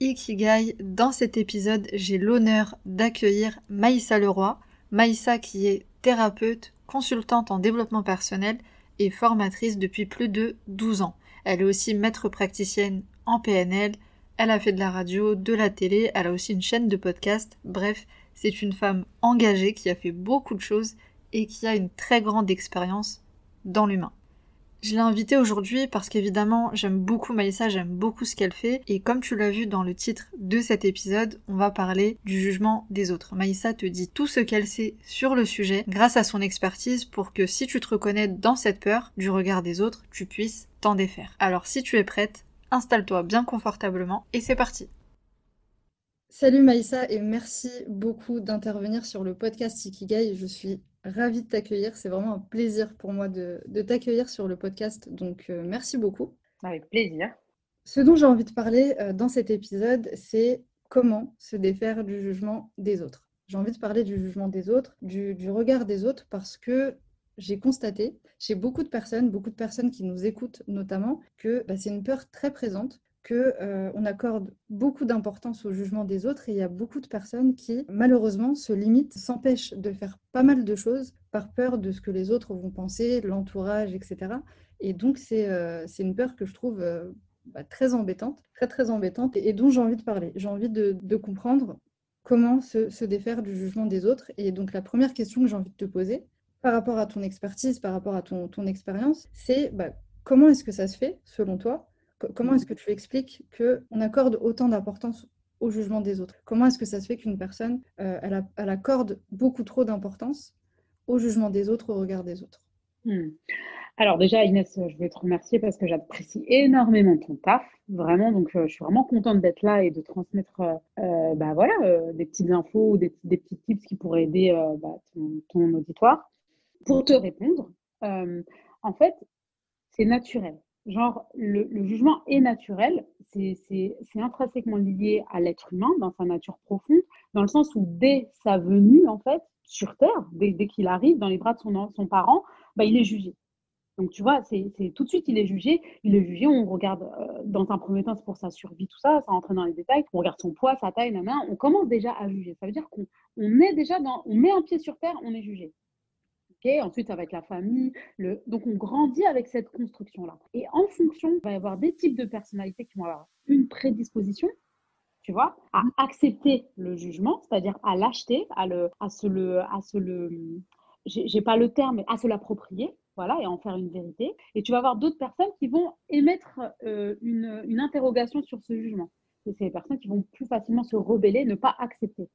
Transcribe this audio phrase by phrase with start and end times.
[0.00, 0.76] Ikigai.
[0.78, 4.60] Dans cet épisode, j'ai l'honneur d'accueillir Maïssa Leroy.
[4.92, 8.58] Maïssa qui est thérapeute, consultante en développement personnel
[9.00, 11.16] et formatrice depuis plus de 12 ans.
[11.44, 13.92] Elle est aussi maître praticienne en PNL.
[14.36, 16.96] Elle a fait de la radio, de la télé, elle a aussi une chaîne de
[16.96, 17.58] podcast.
[17.64, 20.94] Bref, c'est une femme engagée qui a fait beaucoup de choses
[21.32, 23.20] et qui a une très grande expérience
[23.64, 24.12] dans l'humain.
[24.80, 29.00] Je l'ai invitée aujourd'hui parce qu'évidemment j'aime beaucoup Maïssa, j'aime beaucoup ce qu'elle fait et
[29.00, 32.86] comme tu l'as vu dans le titre de cet épisode, on va parler du jugement
[32.88, 33.34] des autres.
[33.34, 37.32] Maïssa te dit tout ce qu'elle sait sur le sujet grâce à son expertise pour
[37.32, 40.94] que si tu te reconnais dans cette peur du regard des autres, tu puisses t'en
[40.94, 41.34] défaire.
[41.40, 44.88] Alors si tu es prête, installe-toi bien confortablement et c'est parti.
[46.30, 50.34] Salut Maïssa et merci beaucoup d'intervenir sur le podcast Ikigai.
[50.34, 51.96] Je suis ravie de t'accueillir.
[51.96, 55.08] C'est vraiment un plaisir pour moi de, t'accueillir sur le podcast.
[55.08, 56.36] Donc, euh, merci beaucoup.
[56.62, 57.34] Avec plaisir.
[57.86, 62.20] Ce dont j'ai envie de parler euh, dans cet épisode, c'est comment se défaire du
[62.20, 63.26] jugement des autres.
[63.46, 66.98] J'ai envie de parler du jugement des autres, du, regard des autres, parce que
[67.38, 71.78] j'ai constaté chez beaucoup de personnes, beaucoup de personnes qui nous écoutent notamment, que bah,
[71.78, 76.52] c'est une peur très présente qu'on euh, accorde beaucoup d'importance au jugement des autres et
[76.52, 80.64] il y a beaucoup de personnes qui, malheureusement, se limitent, s'empêchent de faire pas mal
[80.64, 84.36] de choses par peur de ce que les autres vont penser, l'entourage, etc.
[84.80, 87.10] Et donc, c'est euh, une peur que je trouve euh,
[87.46, 90.32] bah, très embêtante, très très embêtante et, dont j'ai envie de parler.
[90.36, 91.78] J'ai envie de, comprendre
[92.22, 94.30] comment se, défaire du jugement des autres.
[94.38, 96.24] Et donc, la première question que j'ai envie de te poser,
[96.62, 99.90] par rapport à ton expertise, par rapport à ton, ton expérience, c'est bah,
[100.24, 101.87] comment est-ce que ça se fait, selon toi,
[102.34, 105.26] Comment est-ce que tu expliques qu'on accorde autant d'importance
[105.60, 106.34] au jugement des autres?
[106.44, 110.54] Comment est-ce que ça se fait qu'une personne, euh, elle, accorde beaucoup trop d'importance
[111.06, 112.60] au jugement des autres, au regard des autres?
[113.04, 113.28] Hmm.
[113.96, 118.30] Alors déjà, Inès, je vais te remercier parce que j'apprécie énormément ton taf, vraiment.
[118.30, 121.74] Donc, euh, je suis vraiment contente d'être là et de transmettre euh, bah, voilà,
[122.12, 124.96] des petites infos ou des, petits tips qui pourraient aider bah,
[125.48, 126.30] ton, auditoire.
[126.84, 129.14] Pour te répondre, en fait,
[129.90, 130.56] c'est naturel.
[130.88, 137.02] Genre, le, jugement est naturel, c'est intrinsèquement lié à l'être humain dans sa nature profonde,
[137.34, 141.28] dans le sens où dès sa venue, en fait, sur Terre, dès, qu'il arrive dans
[141.28, 142.42] les bras de son, parent,
[142.74, 143.34] bah, il est jugé.
[143.98, 145.82] Donc, tu vois, c'est tout de suite, il est jugé.
[146.04, 148.98] Il est jugé, on regarde, euh, dans un premier temps, c'est pour sa survie, tout
[148.98, 150.04] ça, ça rentre dans les détails.
[150.14, 152.56] On regarde son poids, sa taille, main, On commence déjà à juger.
[152.60, 153.06] Ça veut dire qu'on
[153.36, 155.74] est déjà dans, on met un pied sur terre, on est jugé.
[156.82, 157.92] Ensuite, avec la famille.
[158.16, 158.42] Le...
[158.46, 160.38] Donc, on grandit avec cette construction-là.
[160.54, 163.68] Et en fonction, il va y avoir des types de personnalités qui vont avoir une
[163.68, 164.48] prédisposition,
[165.22, 165.92] tu vois, à mmh.
[165.96, 169.60] accepter le jugement, c'est-à-dire à l'acheter, à, le, à se le...
[169.60, 170.62] À se le
[171.06, 174.36] j'ai pas le terme, mais à se l'approprier, voilà, et en faire une vérité.
[174.54, 178.74] Et tu vas avoir d'autres personnes qui vont émettre euh, une, une, interrogation sur ce
[178.74, 179.08] jugement.
[179.46, 182.28] Et c'est les personnes qui vont plus facilement se rebeller, ne pas accepter.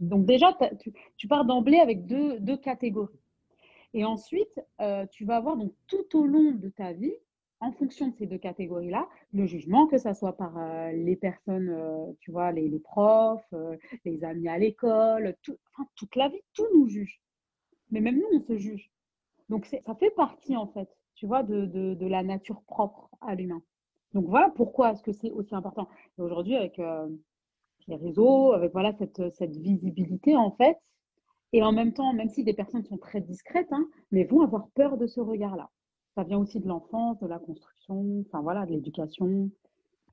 [0.00, 3.18] Donc déjà, tu, tu, pars d'emblée avec deux, deux catégories.
[3.94, 7.14] Et ensuite, euh, tu vas avoir donc tout au long de ta vie,
[7.60, 11.70] en fonction de ces deux catégories-là, le jugement, que ce soit par euh, les personnes,
[11.70, 13.52] euh, tu vois, les, profs,
[14.04, 15.34] les amis à l'école,
[15.74, 17.20] enfin, toute la vie, tout nous juge.
[17.90, 18.90] Mais même nous, on se juge.
[19.48, 23.62] Donc ça fait partie, en fait, tu vois, de, de, la nature propre à l'humain.
[24.12, 25.88] Donc voilà pourquoi est-ce que c'est aussi important.
[26.18, 26.78] Aujourd'hui, avec
[27.88, 30.76] les réseaux, avec voilà cette, cette visibilité, en fait,
[31.52, 34.68] et en même temps, même si des personnes sont très discrètes, hein, mais vont avoir
[34.70, 35.70] peur de ce regard-là.
[36.14, 39.50] Ça vient aussi de l'enfance, de la construction, enfin voilà, de l'éducation.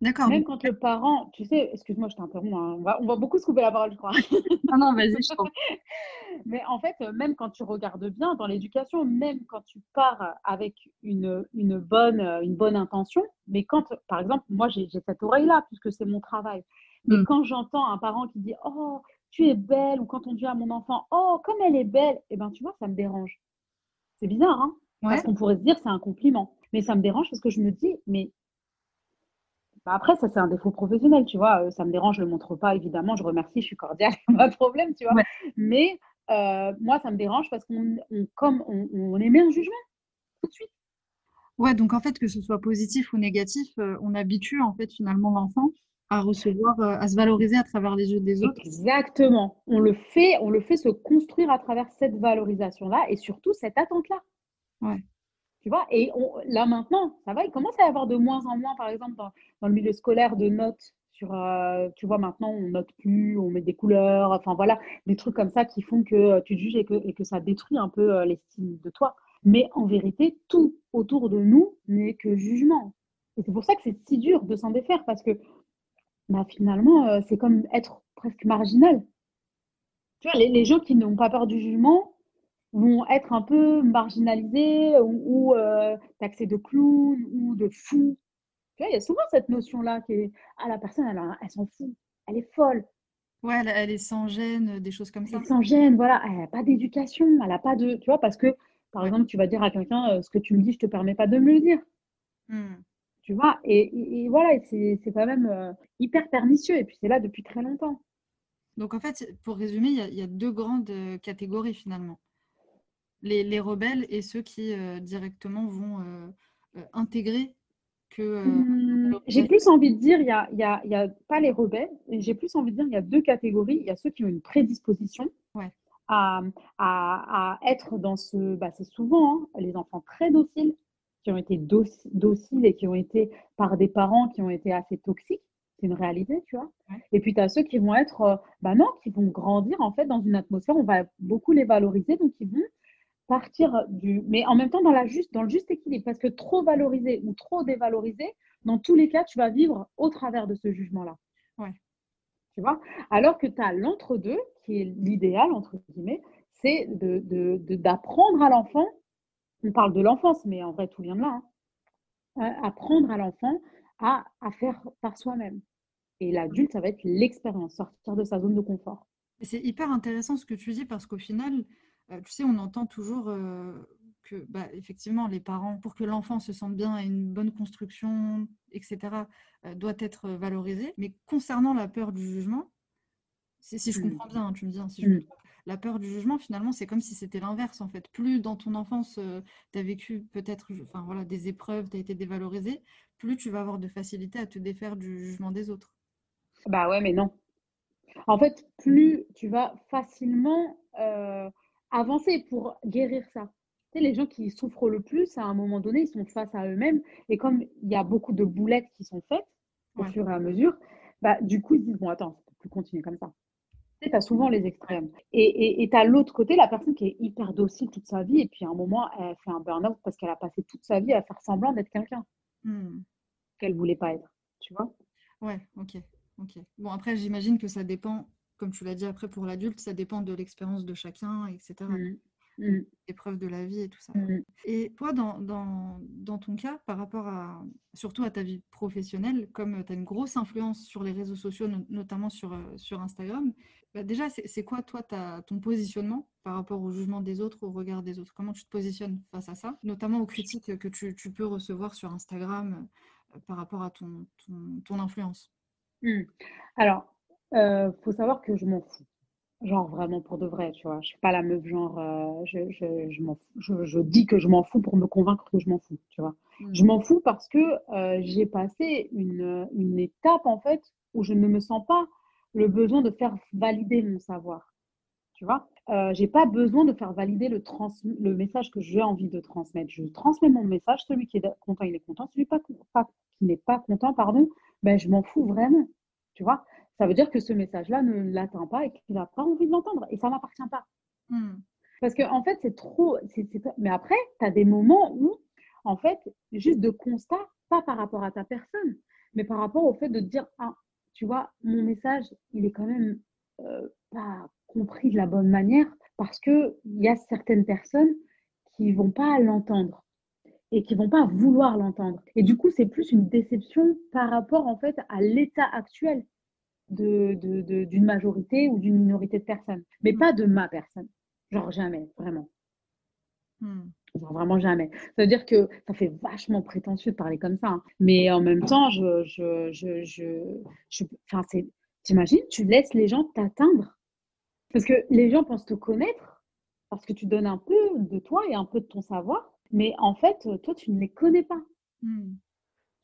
[0.01, 0.28] D'accord.
[0.28, 3.37] Même quand le parent, tu sais, excuse-moi, je t'interromps, hein, on, va, on va beaucoup
[3.37, 4.11] se couper la parole, je crois.
[4.72, 5.46] Non, non, vas-y, je t'en
[6.46, 10.76] Mais en fait, même quand tu regardes bien dans l'éducation, même quand tu pars avec
[11.02, 15.91] une, une, bonne, une bonne intention, mais quand, par exemple, moi j'ai cette oreille-là, puisque
[15.91, 16.64] c'est mon travail,
[17.08, 17.26] mais mmh.
[17.26, 19.02] quand j'entends un parent qui dit Oh,
[19.35, 22.22] tu es belle, ou quand on dit à mon enfant, oh, comme elle est belle,
[22.29, 23.41] eh ben, tu vois, ça me dérange.
[24.22, 26.55] C'est bizarre, hein Parce qu'on pourrait se dire, c'est un compliment.
[26.72, 28.32] Mais ça me dérange parce que je me dis, mais
[29.85, 31.66] bah, après, ça, c'est un défaut professionnel, tu vois.
[31.66, 33.17] Euh, ça me dérange, je ne le montre pas, évidemment.
[33.17, 35.22] Je remercie, je suis cordiale, pas de problème, tu vois.
[35.58, 35.99] Mais
[36.31, 37.97] euh, moi, ça me dérange parce qu'on
[38.35, 39.73] comme on, émet un jugement
[40.41, 40.72] tout de suite.
[41.58, 44.91] Ouais, donc en fait, que ce soit positif ou négatif, euh, on habitue en fait
[44.93, 45.72] finalement l'enfant
[46.09, 48.61] À recevoir, euh, à se valoriser à travers les yeux des autres.
[48.63, 49.63] Exactement.
[49.67, 53.78] On le fait, on le fait se construire à travers cette valorisation-là et surtout cette
[53.78, 54.22] attente-là.
[54.81, 55.03] Ouais.
[55.61, 56.11] Tu vois, et
[56.47, 59.16] là maintenant, ça va, il commence à y avoir de moins en moins, par exemple,
[59.16, 59.31] dans,
[59.61, 63.49] dans le milieu scolaire, de notes sur, euh, tu vois, maintenant, on note plus, on
[63.49, 66.61] met des couleurs, enfin voilà, des trucs comme ça qui font que euh, tu te
[66.61, 69.16] juges et que, et que ça détruit un peu euh, l'estime de toi.
[69.43, 72.93] Mais en vérité, tout autour de nous n'est que jugement.
[73.37, 75.40] Et c'est pour ça que c'est si dur de s'en défaire, parce que
[76.29, 79.03] bah, finalement, c'est comme être presque marginal.
[80.19, 82.16] Tu vois, les, les gens qui n'ont pas peur du jugement,
[82.75, 88.17] vont être un peu marginalisés ou, ou euh, taxés de clown ou de fou.
[88.75, 91.49] Tu vois, il y a souvent cette notion-là qui est Ah, la personne, elle, elle
[91.49, 91.89] s'en fout,
[92.28, 92.85] elle est folle.
[93.43, 95.37] Ouais, elle, est sans gêne, des choses comme ça.
[95.37, 96.21] Elle est sans gêne, voilà.
[96.25, 97.95] Elle n'a pas d'éducation, elle n'a pas de.
[97.95, 98.53] Tu vois, parce que,
[98.91, 100.79] par exemple, tu vas dire à quelqu'un euh, Ce que tu me dis, je ne
[100.79, 101.79] te permets pas de me le dire.
[102.49, 102.75] Mmh.
[103.25, 106.77] Tu vois, et, et, voilà, c'est quand même euh, hyper pernicieux.
[106.77, 108.01] Et puis, c'est là depuis très longtemps.
[108.77, 110.91] Donc, en fait, pour résumer, il y, y, a deux grandes
[111.22, 112.19] catégories finalement
[113.25, 116.27] les, rebelles et ceux qui euh, directement vont euh,
[116.77, 117.53] euh, intégrer
[118.09, 118.45] que.
[118.45, 121.51] Mmh, j'ai plus envie de dire, il n'y a, y a, y a, pas les
[121.51, 123.78] rebelles, j'ai plus envie de dire, il y a deux catégories.
[123.78, 125.29] Il y a ceux qui ont une prédisposition
[126.07, 126.41] à,
[126.78, 128.55] à, être dans ce.
[128.55, 130.75] Bah, c'est souvent hein, les enfants très dociles,
[131.25, 134.97] qui ont été dociles et qui ont été par des parents qui ont été assez
[134.99, 135.41] toxiques.
[135.79, 136.72] C'est une réalité, tu vois.
[137.11, 140.05] Et puis, tu as ceux qui vont être, bah non, qui vont grandir en fait
[140.05, 142.61] dans une atmosphère, on va beaucoup les valoriser, donc ils vont
[143.27, 144.22] partir du.
[144.27, 147.22] Mais en même temps, dans, la juste, dans le juste équilibre, parce que trop valorisé
[147.25, 151.17] ou trop dévalorisé, dans tous les cas, tu vas vivre au travers de ce jugement-là.
[151.57, 151.73] Ouais.
[152.53, 152.79] Tu vois?
[153.09, 156.21] Alors que tu as l'entre-deux, qui est l'idéal, entre guillemets,
[156.53, 158.85] c'est d'apprendre de, de, à l'enfant,
[159.66, 161.41] on parle de l'enfance, mais en vrai, tout vient de là,
[162.38, 163.62] hein, apprendre à l'enfant
[164.00, 165.62] à, à faire par soi-même.
[166.20, 169.08] Et l'adulte, ça va être l'expérience, sortir de sa zone de confort.
[169.41, 171.66] C'est hyper intéressant ce que tu dis parce qu'au final,
[172.12, 173.73] euh, tu sais, on entend toujours euh,
[174.23, 178.47] que, bah, effectivement, les parents, pour que l'enfant se sente bien et une bonne construction,
[178.72, 179.00] etc.,
[179.66, 180.94] euh, doit être valorisé.
[180.97, 182.72] Mais concernant la peur du jugement,
[183.59, 184.03] si, je mmh.
[184.03, 185.26] comprends bien, hein, tu me dis hein, si je me mmh.
[185.66, 188.08] La peur du jugement, finalement, c'est comme si c'était l'inverse, en fait.
[188.09, 189.20] Plus dans ton enfance,
[189.72, 192.84] tu as vécu peut-être enfin, voilà, des épreuves, tu as été dévalorisé,
[193.17, 195.94] plus tu vas avoir de facilité à te défaire du jugement des autres.
[196.67, 197.32] Bah ouais, mais non.
[198.28, 200.78] En fait, plus tu vas facilement
[201.91, 203.52] avancer pour guérir ça.
[203.91, 206.67] Tu les gens qui souffrent le plus, à un moment donné, ils sont face à
[206.67, 207.02] eux-mêmes.
[207.29, 209.46] Et comme il y a beaucoup de boulettes qui sont faites
[209.97, 210.78] au fur et à mesure,
[211.22, 213.32] bah, du coup, ils se disent, bon, attends, ça peut plus continuer comme ça.
[214.01, 215.09] Tu as souvent les extrêmes.
[215.33, 218.47] Et tu as l'autre côté, la personne qui est hyper docile toute sa vie, et
[218.47, 221.13] puis à un moment, elle fait un burn-out parce qu'elle a passé toute sa vie
[221.13, 222.25] à faire semblant d'être quelqu'un
[222.63, 222.99] mmh.
[223.59, 224.29] qu'elle ne voulait pas être.
[224.59, 224.93] Tu vois
[225.41, 225.97] Ouais, ok.
[226.39, 226.59] ok.
[226.77, 228.27] Bon, après, j'imagine que ça dépend
[228.57, 231.75] comme tu l'as dit après pour l'adulte, ça dépend de l'expérience de chacun, etc.
[232.57, 232.79] Mmh.
[233.07, 234.13] Épreuve de la vie et tout ça.
[234.16, 234.43] Mmh.
[234.63, 237.61] Et toi, dans, dans, dans, ton cas, par rapport à
[237.93, 241.67] surtout à ta vie professionnelle, comme tu as une grosse influence sur les réseaux sociaux,
[241.90, 243.53] notamment sur, euh, sur Instagram,
[243.93, 247.72] bah déjà, c'est quoi, toi, ta, ton positionnement par rapport au jugement des autres, au
[247.72, 248.34] regard des autres?
[248.34, 251.93] Comment tu te positionnes face à ça, notamment aux critiques que tu, tu peux recevoir
[251.93, 252.87] sur Instagram
[253.35, 255.52] euh, par rapport à ton, ton, ton influence
[256.77, 257.13] Alors,
[257.53, 259.05] euh, faut savoir que je m'en fous.
[259.62, 261.00] Genre vraiment pour de vrai, tu vois.
[261.01, 264.38] Je suis pas la meuf genre, euh, je, je, je, m'en je, je, dis que
[264.38, 266.35] je m'en fous pour me convaincre que je m'en fous, tu vois.
[266.74, 266.88] Je mmh.
[266.88, 267.57] m'en fous parce que
[267.93, 270.81] euh, j'ai passé une, une étape en fait
[271.13, 272.05] où je ne me sens pas
[272.53, 274.74] le besoin de faire valider mon savoir,
[275.33, 275.67] tu vois.
[275.89, 279.39] Euh, j'ai pas besoin de faire valider le, trans le message que j'ai envie de
[279.39, 279.89] transmettre.
[279.89, 282.59] Je transmets mon message, celui qui est content, il est content, celui pas,
[282.91, 283.07] pas,
[283.38, 284.50] qui n'est pas content, pardon,
[284.83, 285.88] ben je m'en fous vraiment,
[286.33, 286.65] tu vois
[286.97, 289.71] ça veut dire que ce message-là ne l'atteint pas et qu'il n'a pas envie de
[289.71, 290.05] l'entendre.
[290.09, 290.85] Et ça ne m'appartient pas.
[291.29, 291.55] Hmm.
[292.01, 293.17] Parce qu'en en fait, c'est trop.
[293.77, 295.37] Mais après, tu as des moments où,
[295.83, 296.19] en fait,
[296.51, 298.97] juste de constat, pas par rapport à ta personne,
[299.33, 300.73] mais par rapport au fait de dire Ah,
[301.13, 303.19] tu vois, mon message, il est quand même
[303.61, 305.87] euh, pas compris de la bonne manière
[306.17, 308.13] parce qu'il y a certaines personnes
[308.75, 310.03] qui vont pas l'entendre
[310.71, 312.21] et qui vont pas vouloir l'entendre.
[312.35, 316.25] Et du coup, c'est plus une déception par rapport en fait à l'état actuel
[316.89, 320.19] d'une de, de, majorité ou d'une minorité de personnes, mais mm.
[320.19, 321.07] pas de ma personne.
[321.51, 322.49] Genre jamais, vraiment.
[323.61, 323.89] Mm.
[324.15, 324.89] Genre vraiment jamais.
[324.93, 327.67] Ça veut dire que ça fait vachement prétentieux de parler comme ça.
[327.67, 327.83] Hein.
[327.99, 330.43] Mais en même temps, je, je, je, je,
[330.89, 331.43] je enfin,
[332.03, 333.97] t'imagines, tu laisses les gens t'atteindre.
[334.71, 336.43] Parce que les gens pensent te connaître,
[336.89, 339.93] parce que tu donnes un peu de toi et un peu de ton savoir, mais
[339.97, 341.61] en fait, toi, tu ne les connais pas.
[342.01, 342.35] Mm.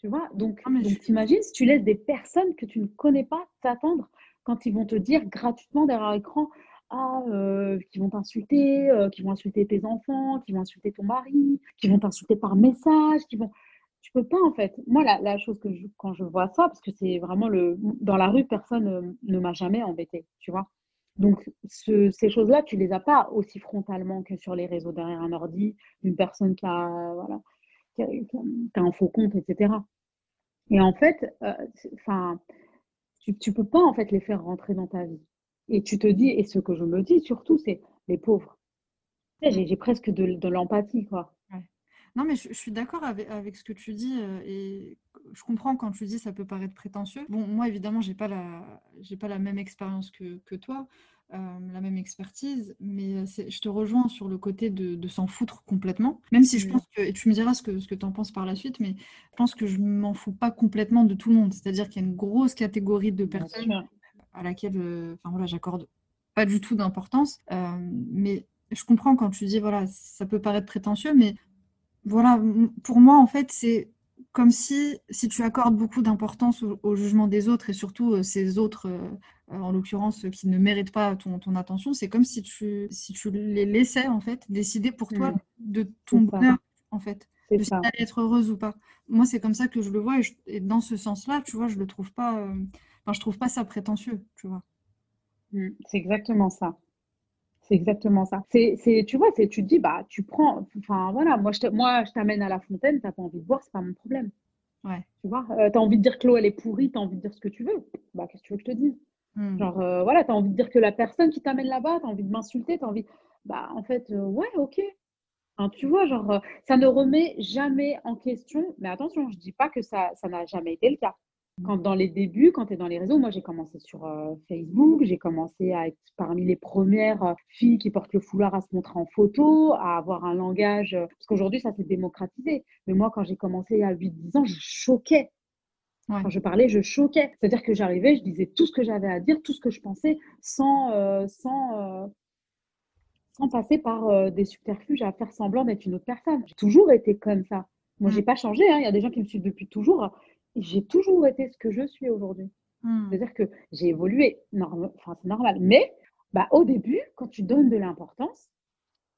[0.02, 3.48] Tu vois Donc, donc t'imagines si tu laisses des personnes que tu ne connais pas
[3.62, 4.10] t'attendre
[4.44, 6.50] quand ils vont te dire gratuitement derrière l'écran
[6.90, 11.04] ah, euh, qui vont t'insulter, euh, qui vont insulter tes enfants, qui vont insulter ton
[11.04, 13.52] mari, qui vont t'insulter par message, qui vont.
[14.02, 14.74] Tu peux pas en fait.
[14.88, 17.78] Moi, la, la chose que quand je vois ça, parce que c'est vraiment le.
[17.80, 20.68] Dans la rue, personne ne, ne m'a jamais embêté, tu vois.
[21.18, 25.34] Donc, ces choses-là, tu les as pas aussi frontalement que sur les réseaux derrière un
[25.34, 27.42] ordi, une personne qui a, voilà,
[27.96, 28.08] qui a,
[28.76, 29.74] un faux compte, etc.
[30.70, 31.54] Et en fait, euh,
[31.94, 32.40] enfin,
[33.20, 35.22] tu, tu peux pas en fait les faire rentrer dans ta vie.
[35.68, 38.58] Et tu te dis, et ce que je me dis surtout, c'est les pauvres.
[39.42, 41.34] J'ai presque de, l'empathie, quoi.
[42.16, 44.98] Non, mais je, suis d'accord avec, avec, ce que tu dis euh, et
[45.32, 47.26] je comprends quand tu dis ça peut paraître prétentieux.
[47.30, 50.88] Bon, moi, évidemment, j'ai pas la, j'ai pas la même expérience que, que toi,
[51.32, 55.64] la même expertise, mais euh, je te rejoins sur le côté de, de s'en foutre
[55.64, 56.20] complètement.
[56.32, 58.12] Même si je pense que, et tu me diras ce que, ce que tu en
[58.12, 61.30] penses par la suite, mais je pense que je m'en fous pas complètement de tout
[61.30, 61.54] le monde.
[61.54, 63.88] C'est-à-dire qu'il y a une grosse catégorie de personnes
[64.34, 65.88] à laquelle, enfin voilà, j'accorde
[66.34, 67.40] pas du tout d'importance.
[67.90, 71.36] mais je comprends quand tu dis, voilà, ça peut paraître prétentieux, mais
[72.06, 72.42] voilà,
[72.84, 73.90] pour moi, en fait, c'est
[74.32, 78.58] comme si, si tu accordes beaucoup d'importance au, jugement des autres et surtout euh, ces
[78.58, 79.10] autres, euh,
[79.48, 83.32] en l'occurrence, qui ne méritent pas ton, ton attention, c'est comme si tu, si tu
[83.32, 85.36] les laissais, en fait, décider pour toi mmh.
[85.60, 86.58] de ton bonheur,
[86.92, 88.76] en fait, de si être heureuse ou pas.
[89.08, 91.78] Moi, c'est comme ça que je le vois et, dans ce sens-là, tu vois, je
[91.78, 92.54] le trouve pas, euh,
[93.06, 94.64] enfin, je trouve pas ça prétentieux, tu vois.
[95.52, 96.78] Mmh, c'est exactement ça.
[97.72, 98.44] C'est exactement ça.
[98.50, 102.04] C'est, tu vois, c'est, tu te dis, bah, tu prends, enfin voilà, moi je, moi,
[102.04, 104.30] je t'amène à la fontaine, t'as pas envie de boire, c'est pas mon problème.
[104.84, 105.06] Ouais.
[105.22, 107.02] Tu vois, euh, tu as envie de dire que l'eau elle est pourrie, tu as
[107.02, 107.88] envie de dire ce que tu veux.
[108.14, 109.00] Bah, qu'est-ce que tu veux que je te dise?
[109.36, 109.58] Hmm.
[109.58, 112.06] Genre, euh, voilà, tu as envie de dire que la personne qui t'amène là-bas, tu
[112.06, 113.06] as envie de m'insulter, tu as envie.
[113.46, 114.82] Bah, en fait, euh, ouais, ok.
[115.72, 119.82] tu vois, genre, ça ne remet jamais en question, mais attention, je dis pas que
[119.82, 121.16] ça, ça n'a jamais été le cas.
[121.66, 124.36] Quand dans les débuts, quand tu es dans les réseaux, moi j'ai commencé sur euh,
[124.48, 128.62] Facebook, j'ai commencé à être parmi les premières euh, filles qui portent le foulard à
[128.62, 132.66] se montrer en photo, à avoir un langage, euh, parce qu'aujourd'hui ça s'est démocratisé.
[132.88, 135.32] Mais moi quand j'ai commencé il y a 8-10 ans, je choquais.
[136.08, 137.32] Quand je parlais, je choquais.
[137.40, 139.80] C'est-à-dire que j'arrivais, je disais tout ce que j'avais à dire, tout ce que je
[139.80, 140.90] pensais, sans,
[141.30, 142.12] sans,
[143.32, 146.44] sans passer par des subterfuges à faire semblant d'être une autre personne.
[146.48, 147.66] J'ai toujours été comme ça.
[148.02, 148.70] Moi, j'ai pas changé.
[148.70, 148.80] Hein.
[148.80, 150.12] Il y a des gens qui me suivent depuis toujours
[150.56, 152.50] j'ai toujours été ce que je suis aujourd'hui.
[152.84, 153.08] Hmm.
[153.10, 155.58] C'est-à-dire que j'ai évolué, enfin, c'est normal.
[155.60, 155.94] Mais
[156.34, 158.50] bah, au début, quand tu donnes de l'importance,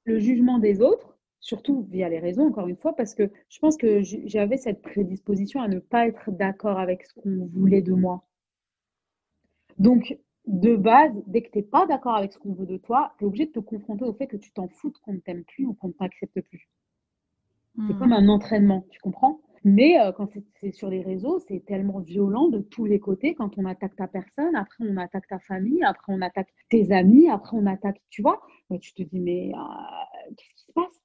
[0.06, 3.78] le jugement des autres, surtout via les réseaux, encore une fois, parce que je pense
[3.78, 8.24] que j'avais cette prédisposition à ne pas être d'accord avec ce qu'on voulait de moi.
[9.78, 13.14] Donc, de base, dès que tu n'es pas d'accord avec ce qu'on veut de toi,
[13.18, 15.44] tu es obligé de te confronter au fait que tu t'en fous qu'on ne t'aime
[15.44, 16.70] plus ou qu'on ne t'accepte plus.
[17.76, 18.00] C'est hmm.
[18.00, 19.40] comme un entraînement, tu comprends?
[19.64, 20.30] Mais euh, quand
[20.60, 23.34] c'est sur les réseaux, c'est tellement violent de tous les côtés.
[23.34, 27.30] Quand on attaque ta personne, après on attaque ta famille, après on attaque tes amis,
[27.30, 28.42] après on attaque, tu vois.
[28.82, 31.02] tu te dis, mais euh, qu'est-ce qui se passe?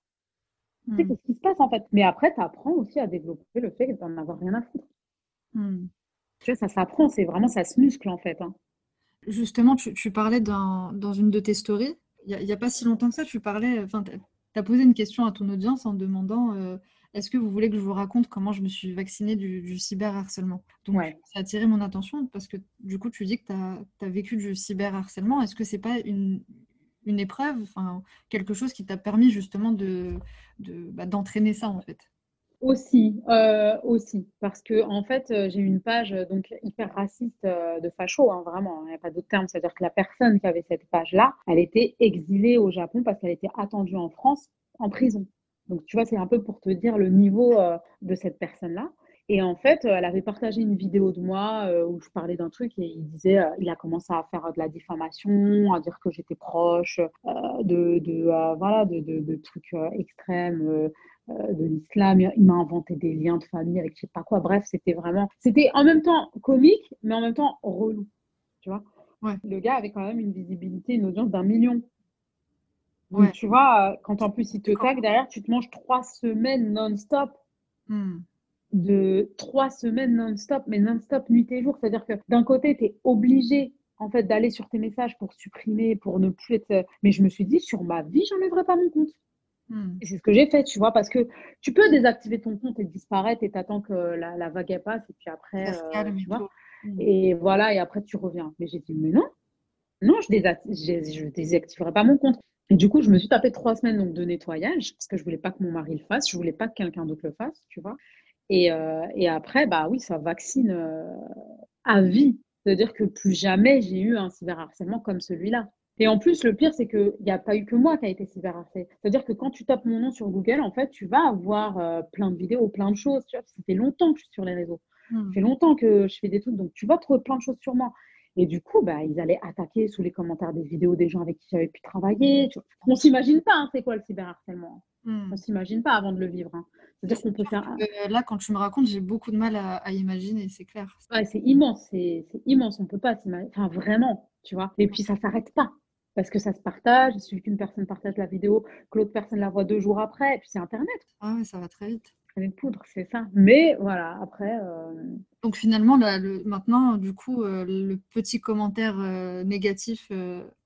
[0.84, 1.08] Tu sais, hmm.
[1.08, 1.84] qu'est-ce qui se passe en fait?
[1.92, 4.88] Mais après, tu apprends aussi à développer le fait d'en avoir rien à foutre.
[5.54, 5.86] Hmm.
[6.40, 8.40] Tu vois, ça s'apprend, c'est vraiment, ça se muscle en fait.
[8.40, 8.54] Hein.
[9.26, 11.96] Justement, tu, parlais dans, dans, une de tes stories,
[12.26, 14.18] il n'y a, pas si longtemps que ça, tu parlais, enfin, tu
[14.56, 16.54] as posé une question à ton audience en demandant.
[16.54, 16.76] Euh,
[17.14, 20.62] est-ce que vous voulez que je vous raconte comment je me suis vaccinée du, cyberharcèlement?
[20.84, 24.08] Donc, ça a attiré mon attention parce que du coup, tu dis que tu as,
[24.08, 25.40] vécu du cyberharcèlement.
[25.42, 26.42] Est-ce que c'est pas une,
[27.06, 30.18] épreuve, enfin, quelque chose qui t'a permis justement de,
[30.58, 31.98] bah, d'entraîner ça en fait?
[32.60, 37.78] Aussi, euh, aussi, parce que en fait, euh, j'ai une page donc hyper raciste euh,
[37.78, 39.46] de facho, hein, vraiment, il n'y a pas d'autre terme.
[39.46, 43.30] C'est-à-dire que la personne qui avait cette page-là, elle était exilée au Japon parce qu'elle
[43.30, 44.50] était attendue en France
[44.80, 45.24] en prison.
[45.68, 48.90] Donc, tu vois, c'est un peu pour te dire le niveau euh, de cette personne-là.
[49.30, 52.48] Et en fait, elle avait partagé une vidéo de moi euh, où je parlais d'un
[52.48, 55.98] truc et il disait, euh, il a commencé à faire de la diffamation, à dire
[56.02, 56.98] que j'étais proche
[57.60, 58.24] de, de
[58.56, 60.90] voilà, de, de, trucs extrêmes
[61.28, 62.20] de l'islam.
[62.22, 64.40] Il m'a inventé des liens de famille avec je sais pas quoi.
[64.40, 68.06] Bref, c'était vraiment, c'était en même temps comique, mais en même temps relou.
[68.62, 68.82] Tu vois,
[69.44, 71.82] le gars avait quand même une visibilité, une audience d'un million.
[73.10, 76.02] Donc, tu vois, euh, quand en plus il te tag derrière, tu te manges trois
[76.02, 77.30] semaines non-stop.
[77.88, 78.18] Hmm.
[78.72, 81.78] De trois semaines non-stop, mais non-stop nuit et jour.
[81.80, 85.96] C'est-à-dire que d'un côté, tu es obligé en fait d'aller sur tes messages pour supprimer,
[85.96, 86.86] pour ne plus être.
[87.02, 89.08] Mais je me suis dit, sur ma vie, j'enlèverai pas mon compte.
[89.70, 89.96] Hmm.
[90.00, 91.28] Et c'est ce que j'ai fait, tu vois, parce que
[91.60, 95.14] tu peux désactiver ton compte et disparaître et t'attends que la, la, vague passe et
[95.14, 96.48] puis après, euh, tu vois.
[96.84, 97.00] Hmm.
[97.00, 98.54] Et voilà, et après tu reviens.
[98.58, 99.26] Mais j'ai dit, mais non,
[100.02, 102.38] non, je, je désactiverai pas mon compte.
[102.70, 105.24] Et du coup, je me suis tapé trois semaines donc, de nettoyage parce que je
[105.24, 107.64] voulais pas que mon mari le fasse, je voulais pas que quelqu'un d'autre le fasse,
[107.68, 107.96] tu vois.
[108.50, 111.04] Et, euh, et après, bah oui, ça vaccine euh,
[111.84, 112.38] à vie.
[112.64, 115.70] C'est-à-dire que plus jamais j'ai eu un cyberharcèlement comme celui-là.
[116.00, 118.08] Et en plus, le pire, c'est qu'il n'y a pas eu que moi qui a
[118.08, 118.86] été cyberharcélé.
[119.00, 122.02] C'est-à-dire que quand tu tapes mon nom sur Google, en fait, tu vas avoir euh,
[122.12, 123.24] plein de vidéos, plein de choses.
[123.26, 124.80] Tu vois, ça fait longtemps que je suis sur les réseaux.
[124.80, 125.32] Ça Hmm.
[125.32, 127.74] fait longtemps que je fais des trucs, donc tu vas trouver plein de choses sur
[127.74, 127.92] moi.
[128.38, 131.38] Et du coup, bah, ils allaient attaquer sous les commentaires des vidéos des gens avec
[131.38, 132.48] qui j'avais pu travailler.
[132.50, 132.64] Tu vois.
[132.86, 134.82] On s'imagine pas, hein, c'est quoi le cyberharcèlement.
[135.04, 135.32] Hmm.
[135.32, 136.50] On s'imagine pas avant de le vivre.
[136.54, 136.64] hein.
[137.00, 137.68] C'est-à-dire qu'on peut faire.
[137.80, 140.96] Euh, là, quand tu me racontes, j'ai beaucoup de mal à, à imaginer, c'est clair.
[141.12, 142.80] Ouais, c'est immense, c'est immense.
[142.80, 143.50] On peut pas s'imaginer.
[143.54, 144.72] Enfin, vraiment, tu vois.
[144.78, 145.70] Et puis, ça s'arrête pas.
[146.14, 147.14] Parce que ça se partage.
[147.16, 150.36] Il suffit qu'une personne partage la vidéo, que l'autre personne la voit deux jours après.
[150.36, 150.88] Et puis, c'est Internet.
[151.20, 152.14] Ah ouais, ça va très vite.
[152.38, 153.26] De poudre, c'est ça.
[153.34, 154.58] Mais voilà, après.
[154.62, 154.94] euh,
[155.42, 160.10] Donc finalement, là, le, maintenant, du coup, euh, le petit commentaire euh, négatif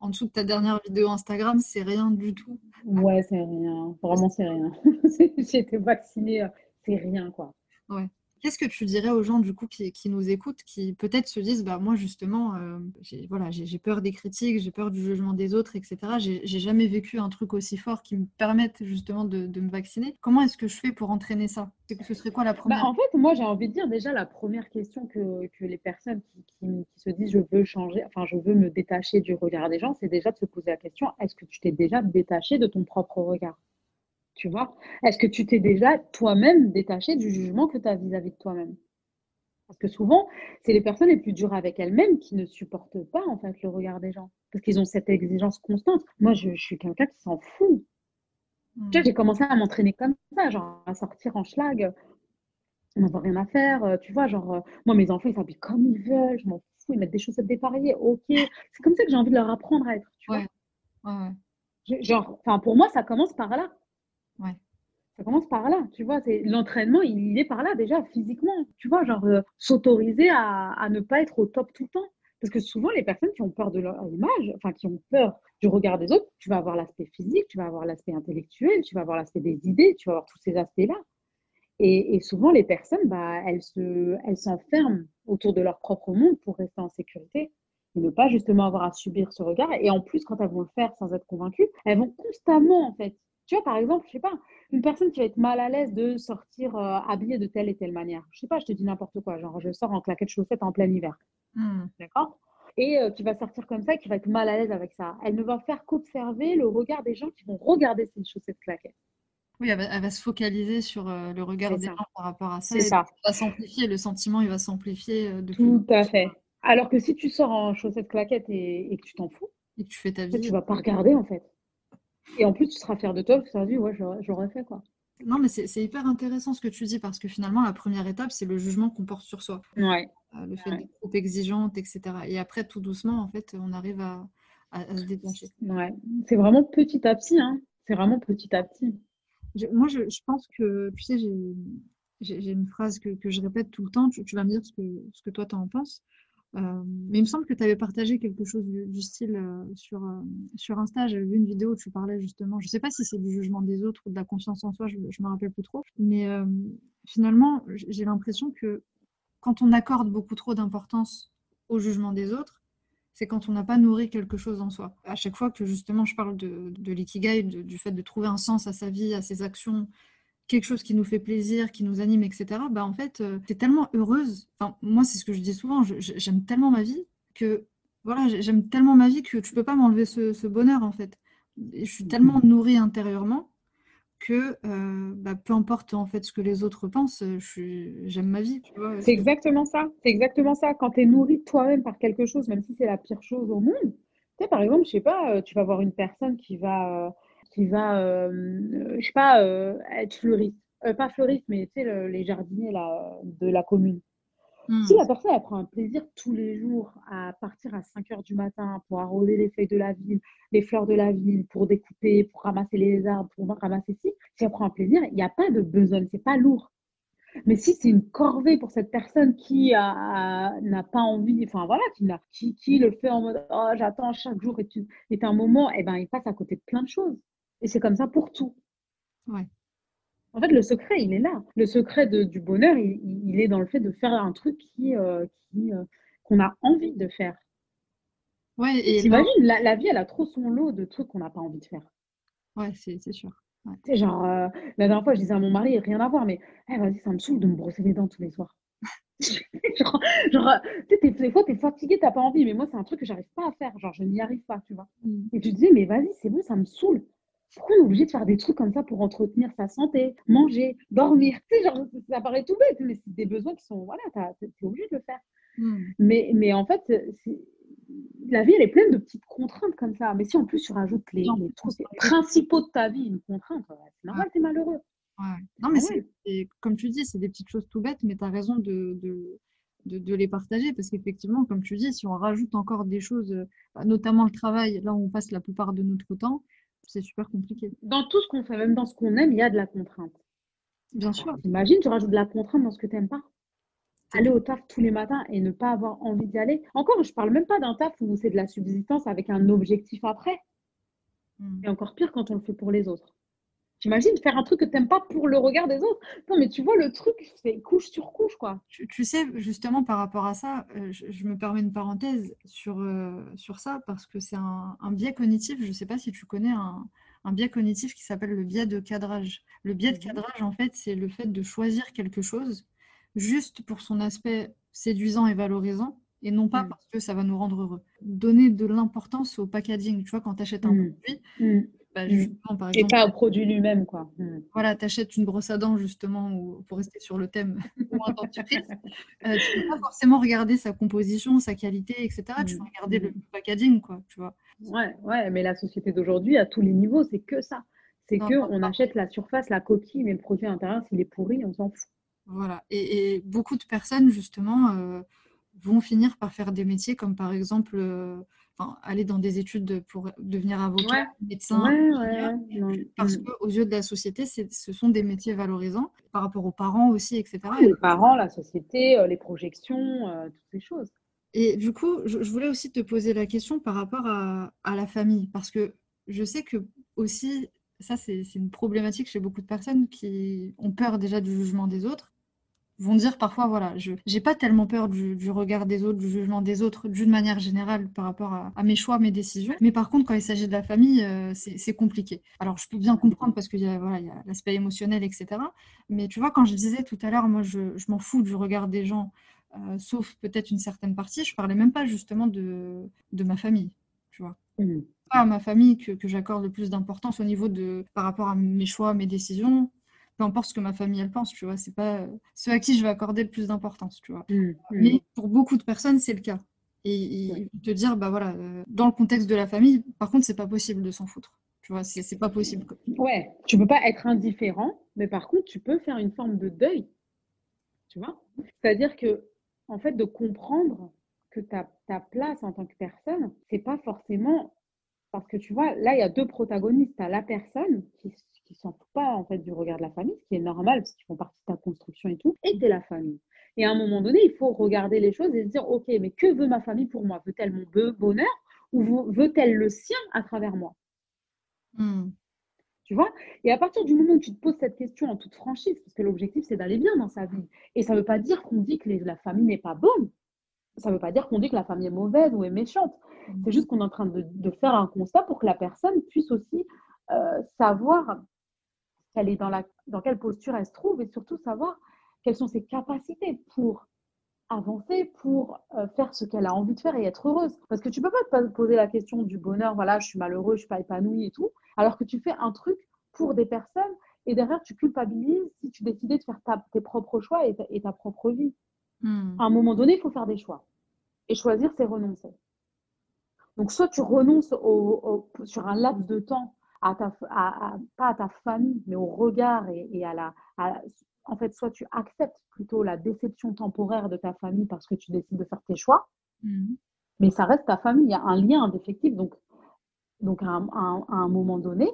[0.00, 2.58] en dessous de ta dernière vidéo Instagram, c'est rien du tout.
[2.84, 3.96] Ouais, c'est rien.
[4.02, 4.72] Vraiment, c'est rien.
[5.38, 6.46] J'ai été vaccinée,
[6.84, 7.54] c'est rien, quoi.
[7.88, 8.08] Ouais.
[8.42, 11.40] Qu'est-ce que tu dirais aux gens du coup qui, qui nous écoutent, qui peut-être se
[11.40, 15.32] disent, bah moi justement, euh, j'ai voilà, j'ai peur des critiques, j'ai peur du jugement
[15.32, 16.18] des autres, etc.
[16.18, 20.16] J'ai jamais vécu un truc aussi fort qui me permette justement de, de me vacciner.
[20.20, 21.70] Comment est-ce que je fais pour entraîner ça?
[22.00, 22.84] Ce serait quoi la Bah, première?
[22.84, 26.20] en fait, moi, j'ai envie de dire déjà la première question que, que les personnes
[26.22, 29.68] qui, qui, qui se disent je veux changer, enfin, je veux me détacher du regard
[29.68, 32.58] des gens, c'est déjà de se poser la question, est-ce que tu t'es déjà détaché
[32.58, 33.58] de ton propre regard?
[34.34, 34.76] Tu vois?
[35.04, 38.76] Est-ce que tu t'es déjà toi-même détaché du jugement que tu as vis-à-vis de toi-même?
[39.68, 40.28] Parce que souvent,
[40.64, 43.70] c'est les personnes les plus dures avec elles-mêmes qui ne supportent pas, en fait, le
[43.70, 44.30] regard des gens.
[44.52, 46.04] Parce qu'ils ont cette exigence constante.
[46.20, 47.84] Moi, je, je suis quelqu'un qui s'en fout.
[48.90, 51.92] Tu vois, j'ai commencé à m'entraîner comme ça, genre à sortir en schlag.
[52.96, 55.56] On n'a rien à faire, euh, tu vois, genre, euh, moi, mes enfants, ils s'habillent
[55.58, 58.22] comme ils veulent, je m'en fous, ils mettent des chaussettes dépareillées, ok.
[58.28, 60.40] C'est comme ça que j'ai envie de leur apprendre à être, tu vois.
[61.04, 61.30] Ouais.
[61.88, 63.72] Je- Genre, enfin, pour moi, ça commence par là.
[65.16, 66.20] Ça commence par là, tu vois.
[66.24, 70.88] C'est l'entraînement, il, est par là déjà, physiquement, tu vois, genre, euh, s'autoriser à, à
[70.88, 72.08] ne pas être au top tout le temps.
[72.40, 75.38] Parce que souvent, les personnes qui ont peur de leur image, enfin, qui ont peur
[75.60, 78.96] du regard des autres, tu vas avoir l'aspect physique, tu vas avoir l'aspect intellectuel, tu
[78.96, 80.96] vas avoir l'aspect des idées, tu vas avoir tous ces aspects-là.
[81.78, 86.38] Et, et souvent, les personnes, bah, elles se, elles s'enferment autour de leur propre monde
[86.44, 87.52] pour rester en sécurité
[87.94, 89.72] et ne pas justement avoir à subir ce regard.
[89.74, 92.94] Et en plus, quand elles vont le faire sans être convaincues, elles vont constamment, en
[92.94, 93.14] fait.
[93.46, 94.32] Tu vois, par exemple, je sais pas,
[94.70, 97.76] une personne qui va être mal à l'aise de sortir euh, habillée de telle et
[97.76, 98.24] telle manière.
[98.30, 100.72] Je sais pas, je te dis n'importe quoi, genre je sors en claquettes chaussettes en
[100.72, 101.16] plein hiver.
[101.54, 101.86] Hmm.
[101.98, 102.38] D'accord?
[102.76, 105.18] Et euh, qui va sortir comme ça, qui va être mal à l'aise avec ça.
[105.24, 108.94] Elle ne va faire qu'observer le regard des gens qui vont regarder ces chaussettes claquettes.
[109.60, 112.52] Oui, elle va, elle va se focaliser sur euh, le regard des gens par rapport
[112.52, 113.04] à ça C'est et ça.
[113.04, 116.28] ça va s'amplifier, le sentiment, il va s'amplifier de plus en Tout à plus fait.
[116.62, 119.84] Alors que si tu sors en chaussettes claquettes et, et que tu t'en fous, et
[119.84, 120.40] que tu fais ta vie.
[120.40, 121.42] tu vas pas regarder en fait.
[122.38, 124.48] Et en plus, tu seras fier de toi parce que tu vas dire, ouais, j'aurais
[124.48, 124.82] fait quoi.
[125.24, 128.32] Non, mais c'est hyper intéressant ce que tu dis parce que finalement, la première étape,
[128.32, 130.08] c'est le jugement qu'on porte sur soi, Ouais.
[130.34, 130.78] Euh, le fait Ouais.
[130.78, 132.00] d'être trop exigeante, etc.
[132.26, 134.26] Et après, tout doucement, en fait, on arrive à,
[134.70, 135.46] à- à se détacher.
[135.60, 135.94] Ouais.
[136.26, 137.60] C'est vraiment petit à petit, hein.
[137.86, 138.94] C'est vraiment petit à petit.
[139.54, 141.18] Je- moi, je, je pense que, tu sais,
[142.20, 144.64] j'ai une phrase que, que je répète tout le temps, tu, tu vas me dire
[144.64, 144.82] ce que,
[145.12, 146.02] ce que toi, tu en penses.
[146.54, 150.04] Euh, mais il me semble que tu avais partagé quelque chose du, style euh, sur,
[150.04, 150.20] euh,
[150.56, 151.06] sur Insta.
[151.06, 153.62] J'avais vu une vidéo où tu parlais justement, je sais pas si c'est du jugement
[153.62, 155.82] des autres ou de la confiance en soi, je, je me rappelle plus trop.
[155.98, 156.44] Mais euh,
[157.06, 158.82] finalement, j'ai l'impression que
[159.40, 161.32] quand on accorde beaucoup trop d'importance
[161.68, 162.62] au jugement des autres,
[163.14, 164.94] c'est quand on n'a pas nourri quelque chose en soi.
[165.04, 168.38] À chaque fois que justement je parle de, de l'ikigai, du fait de trouver un
[168.38, 169.88] sens à sa vie, à ses actions,
[170.48, 173.54] quelque chose qui nous fait plaisir, qui nous anime, etc., bah en fait, euh, t'es
[173.54, 174.48] tellement heureuse.
[174.60, 177.66] Enfin, moi, c'est ce que je dis souvent, j'aime tellement ma vie que,
[178.04, 180.92] voilà, j'ai- j'aime tellement ma vie que tu peux pas m'enlever ce, ce bonheur, en
[180.92, 181.18] fait.
[181.74, 183.50] Je suis tellement nourrie intérieurement
[184.20, 187.24] que, euh, bah, peu importe en fait ce que les autres pensent,
[188.06, 188.72] j'aime ma vie, tu.
[189.00, 189.88] C'est exactement ça.
[190.02, 190.74] C'est exactement ça.
[190.74, 193.60] Quand tu es nourri toi-même par quelque chose, même si c'est la pire chose au
[193.60, 193.74] monde.
[194.38, 197.06] Tu sais, par exemple, je sais pas, euh, tu vas voir une personne qui va,
[197.06, 197.10] euh,
[197.54, 200.56] qui va, euh, euh, je sais pas, euh, être fleuriste.
[200.86, 204.00] Euh, pas fleuriste, mais tu sais, le- les jardiniers là, de la commune.
[204.68, 204.82] Hmm.
[204.84, 208.22] Si la personne elle prend un plaisir tous les jours à partir à 5 heures
[208.22, 210.20] du matin pour arroser les feuilles de la ville,
[210.52, 214.44] les fleurs de la ville, pour découper, pour ramasser les arbres, pour ramasser ci, si
[214.44, 216.70] elle prend un plaisir, il n'y a pas de besoin, c'est pas lourd.
[217.46, 222.06] Mais si c'est une corvée pour cette personne qui n'a pas envie, enfin voilà, qui,
[222.32, 225.70] qui, qui le fait en mode oh, j'attends chaque jour est, une- est un moment,
[225.70, 227.16] et ben il passe à côté de plein de choses.
[227.62, 228.54] Et c'est comme ça pour tout.
[229.26, 229.46] Ouais.
[230.34, 231.42] En fait, le secret, il est là.
[231.56, 234.58] Le secret de- du bonheur, il, il- est dans le fait de faire un truc
[234.58, 235.84] qui, euh, qui, euh,
[236.24, 237.36] qu'on a envie de faire.
[238.58, 241.30] Ouais, et T'imagines, la, la vie, elle a trop son lot de trucs qu'on n'a
[241.30, 241.82] pas envie de faire.
[242.56, 243.30] Ouais, c'est c'est sûr.
[243.84, 246.24] Tu sais, genre, euh, la dernière fois, je disais à mon mari, rien à voir,
[246.24, 248.56] mais eh, vas-y, ça me saoule de me brosser les dents tous les soirs.
[249.78, 250.00] genre,
[250.32, 250.50] genre,
[250.88, 253.00] tu sais, des fois, tu es fatigué, t'as pas envie, mais moi, c'est un truc
[253.00, 253.78] que j'arrive pas à faire.
[253.78, 254.88] Genre, je n'y arrive pas, tu vois.
[255.04, 255.28] Mm.
[255.32, 257.04] Et tu disais, mais vas-y, c'est bon, ça me saoule.
[257.54, 260.76] Pourquoi on est obligé de faire des trucs comme ça pour entretenir sa santé, manger,
[260.90, 261.38] dormir?
[261.50, 264.02] Tu sais, genre, ça paraît tout bête, mais c'est des besoins qui sont, voilà,
[264.38, 265.20] tu es obligé de le faire.
[265.58, 265.82] Mm.
[265.98, 266.80] Mais, mais en fait,
[268.28, 270.14] la vie, elle est pleine de petites contraintes comme ça.
[270.14, 273.20] Mais si en plus tu rajoutes les, Non, les trucs principaux de ta vie, une
[273.20, 274.78] contrainte, c'est normal, t'es malheureux.
[275.18, 275.26] Ouais.
[275.60, 276.06] Non, mais Ah c'est, ouais.
[276.26, 278.98] c'est- comme tu dis, c'est des petites choses tout bêtes, mais tu as raison de,
[279.02, 279.38] de,
[279.86, 283.32] de, de les partager parce qu'effectivement, comme tu dis, si on rajoute encore des choses,
[283.32, 286.42] euh, bah, notamment le travail, là où on passe la plupart de notre temps,
[286.86, 287.72] c'est super compliqué.
[287.82, 289.66] Dans tout ce qu'on fait, même dans ce qu'on aime, il y a de la
[289.66, 290.14] contrainte.
[290.92, 291.38] Bien sûr.
[291.44, 293.22] Imagine, tu rajoutes de la contrainte dans ce que tu n'aimes pas.
[294.12, 296.62] Aller au taf tous les matins et ne pas avoir envie d'y aller.
[296.74, 300.04] Encore, je parle même pas d'un taf où c'est de la subsistance avec un objectif
[300.04, 300.38] après.
[301.38, 301.64] Mm.
[301.64, 303.16] Et encore pire quand on le fait pour les autres.
[303.82, 305.98] T'imagines faire un truc que t'aimes pas pour le regard des autres?
[306.30, 308.62] Non, mais tu vois, le truc, c'est couche sur couche, quoi.
[308.68, 312.32] Tu, tu sais, justement, par rapport à ça, euh, je, je me permets une parenthèse
[312.44, 315.58] sur, euh, sur ça parce que c'est un, un biais cognitif.
[315.60, 316.88] Je ne sais pas si tu connais un,
[317.24, 319.42] un biais cognitif qui s'appelle le biais de cadrage.
[319.64, 320.02] Le biais de Mhm.
[320.14, 322.64] cadrage, en fait, c'est le fait de choisir quelque chose
[323.16, 326.68] juste pour son aspect séduisant et valorisant et non pas Mm.
[326.68, 327.82] parce que ça va nous rendre heureux.
[328.00, 330.04] Donner de l'importance au packaging.
[330.04, 330.92] Tu vois, quand tu achètes un Mm.
[330.92, 331.60] produit, Mm.
[331.94, 332.10] Bah, Mm.
[332.10, 334.10] justement, par Et pas au produit lui-même, quoi.
[334.18, 334.38] Mm.
[334.54, 337.58] voilà, tu achètes une brosse à dents, justement, ou pour rester sur le thème,
[337.92, 338.60] ou un dentifrice,
[339.26, 342.24] euh, tu ne vas pas forcément regarder sa composition, sa qualité, etc.
[342.46, 342.68] Tu vas Mm.
[342.74, 344.34] regarder le packaging, quoi, tu vois.
[344.60, 347.64] Ouais, ouais, mais la société d'aujourd'hui, à tous les niveaux, c'est que ça.
[348.08, 351.04] C'est que on achète la surface, la coquille, mais le produit à l'intérieur, s'il est
[351.06, 351.88] pourri, on s'en fout.
[352.26, 352.62] Voilà.
[352.70, 355.00] Et, et beaucoup de personnes, justement, euh,
[355.62, 358.16] vont finir par faire des métiers comme, par exemple, euh,
[358.58, 362.72] enfin, aller dans des études pour devenir avocat, Ouais, médecin, ouais, non.
[362.96, 363.24] parce Mm.
[363.24, 367.16] qu'aux yeux de la société, ce sont des métiers valorisants par rapport aux parents aussi,
[367.16, 367.40] etc.
[367.60, 370.90] Et Les parents, la société, euh, les projections, euh, toutes ces choses.
[371.34, 374.76] Et du coup, je, je voulais aussi te poser la question par rapport à, à
[374.76, 375.74] la famille, parce que
[376.06, 377.48] je sais que aussi,
[377.80, 381.86] ça c'est une problématique chez beaucoup de personnes qui ont peur déjà du jugement des
[381.86, 382.11] autres,
[382.82, 386.10] vont dire parfois, voilà, je j'ai pas tellement peur du, du regard des autres, du
[386.10, 389.72] jugement des autres, d'une manière générale par rapport à, à mes choix, mes décisions, mais
[389.72, 392.22] par contre, quand il s'agit de la famille, euh, c'est compliqué.
[392.40, 395.04] Alors, je peux bien comprendre parce qu'il y a, voilà, il y a l'aspect émotionnel,
[395.04, 395.26] etc.
[395.88, 398.34] Mais tu vois, quand je disais tout à l'heure, moi, je, je m'en fous du
[398.34, 399.12] regard des gens
[399.54, 401.24] euh, sauf peut-être une certaine partie.
[401.24, 403.70] Je parlais même pas justement de, de ma famille,
[404.10, 404.36] tu vois.
[404.58, 404.80] Mm.
[405.10, 408.28] Pas à ma famille que, que j'accorde le plus d'importance au niveau de par rapport
[408.28, 409.70] à mes choix, mes décisions.
[410.22, 411.56] Peu importe ce que ma famille elle pense, tu vois.
[411.56, 412.06] C'est pas
[412.36, 414.24] ceux à qui je vais accorder le plus d'importance, tu vois.
[414.28, 414.34] Mm.
[414.34, 414.54] Mm.
[414.70, 416.40] Mais pour beaucoup de personnes, c'est le cas.
[416.84, 417.48] Et Ouais.
[417.62, 420.46] te dire, bah voilà, euh, dans le contexte de la famille, par contre, c'est pas
[420.46, 421.32] possible de s'en foutre.
[421.62, 422.66] Tu vois, c'est pas possible.
[422.98, 426.48] Ouais, tu peux pas être indifférent, mais par contre, tu peux faire une forme de
[426.48, 426.88] deuil,
[427.88, 428.20] tu vois?
[428.62, 429.24] C'est-à-dire que,
[429.68, 430.92] en fait, de comprendre
[431.30, 434.54] que ta, ta place en tant que personne, c'est pas forcément
[435.12, 436.96] parce que tu vois, là, il y a deux protagonistes.
[436.96, 438.14] Tu as la personne qui
[438.52, 440.92] qui s'en pas en fait du regard de la famille, ce qui est normal parce
[440.92, 443.18] qu'ils font partie de ta construction et tout, et tu la famille.
[443.56, 446.10] Et à un moment donné, il faut regarder les choses et se dire, OK, mais
[446.10, 447.22] que veut ma famille pour moi?
[447.26, 448.26] Veut-elle mon bonheur
[448.72, 450.74] ou veut- veut-elle le sien à travers moi?
[451.76, 452.10] Hmm.
[452.84, 453.10] Tu vois?
[453.44, 455.94] Et à partir du moment où tu te poses cette question en toute franchise, parce
[455.94, 457.46] que l'objectif, c'est d'aller bien dans sa vie.
[457.74, 460.10] Et ça ne veut pas dire qu'on dit que les- la famille n'est pas bonne.
[460.78, 462.94] Ça ne veut pas dire qu'on dit que la famille est mauvaise ou est méchante.
[463.44, 466.00] C'est juste qu'on est en train de, de faire un constat pour que la personne
[466.02, 466.66] puisse aussi
[467.10, 468.22] euh, savoir
[469.14, 471.78] qu'elle est dans, la, dans quelle posture elle se trouve et surtout savoir
[472.22, 473.86] quelles sont ses capacités pour
[474.48, 477.58] avancer, pour euh, faire ce qu'elle a envie de faire et être heureuse.
[477.68, 480.56] Parce que tu peux pas te poser la question du bonheur, voilà, je suis malheureux,
[480.56, 482.78] je suis pas épanouie et tout, alors que tu fais un truc
[483.12, 483.94] pour des personnes
[484.26, 487.64] et derrière tu culpabilises si tu décidais de faire ta- tes propres choix et ta,
[487.70, 488.54] et ta propre vie.
[489.00, 489.34] Hmm.
[489.40, 490.64] À un moment donné, il faut faire des choix.
[491.28, 492.28] Et choisir, c'est renoncer.
[493.56, 497.78] Donc, soit tu renonces au- au- sur un laps de temps, à ta, à- à-
[497.96, 500.34] pas à ta famille, mais au regard et, et à la.
[500.58, 500.80] à-
[501.24, 505.12] en fait, soit tu acceptes plutôt la déception temporaire de ta famille parce que tu
[505.12, 506.08] décides de faire tes choix,
[506.42, 506.74] Hmm.
[507.20, 508.06] mais ça reste ta famille.
[508.06, 509.16] Il y a un lien indéfectible.
[509.16, 509.34] Donc,
[510.20, 511.88] donc à, un, à moment donné,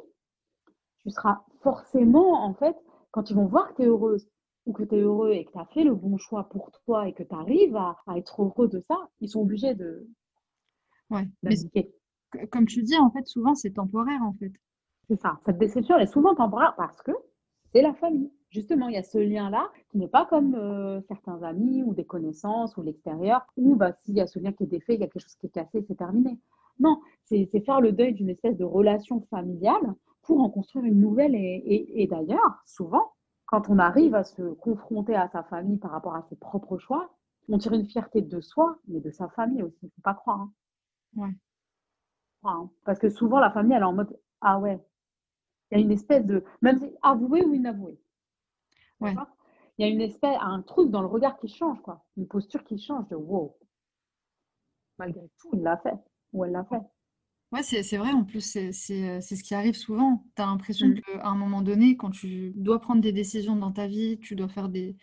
[0.99, 2.77] tu seras forcément, en fait,
[3.11, 4.29] quand ils vont voir que tu es heureuse
[4.67, 7.09] ou que tu es heureux et que tu as fait le bon choix pour toi
[7.09, 10.07] et que tu arrives à, à être heureux de ça, ils sont obligés de
[11.11, 11.27] Ouais.
[11.43, 11.57] Mais
[12.51, 14.53] comme tu dis, en fait, souvent c'est temporaire, en fait.
[15.09, 15.39] C'est ça.
[15.47, 17.13] Cette déception, elle est souvent temporaire parce que
[17.73, 18.31] c'est la famille.
[18.51, 22.05] Justement, il y a ce lien-là qui n'est pas comme euh, certains amis ou des
[22.05, 25.05] connaissances ou l'extérieur, où bah, s'il y a ce lien qui est défait, il y
[25.05, 26.39] a quelque chose qui est cassé, c'est terminé.
[26.79, 31.35] Non, c'est faire le deuil d'une espèce de relation familiale pour en construire une nouvelle.
[31.35, 33.13] Et, d'ailleurs, souvent,
[33.47, 37.11] quand on arrive à se confronter à sa famille par rapport à ses propres choix,
[37.49, 39.79] on tire une fierté de soi, mais de sa famille aussi.
[39.83, 40.41] Il ne faut pas croire.
[40.41, 40.53] Hein.
[41.17, 41.35] Ouais.
[42.45, 42.71] Hein.
[42.85, 44.79] Parce que souvent, la famille, elle est en mode Ah ouais.
[45.71, 46.45] Il y a une espèce de.
[46.63, 48.01] Même si avoué ou inavoué.
[49.01, 49.15] Ouais.
[49.79, 52.05] Il y a une espèce, un truc dans le regard qui change, quoi.
[52.17, 53.57] Une posture qui change de wow.
[54.99, 55.95] Malgré tout, il l'a fait.
[56.33, 56.83] Ou elle l'a fait.
[57.53, 60.25] Ouais, c'est vrai, en plus, c'est ce qui arrive souvent.
[60.37, 61.01] Tu as l'impression mmh.
[61.01, 64.49] qu'à un moment donné, quand tu dois prendre des décisions dans ta vie, tu dois
[64.49, 64.97] faire des,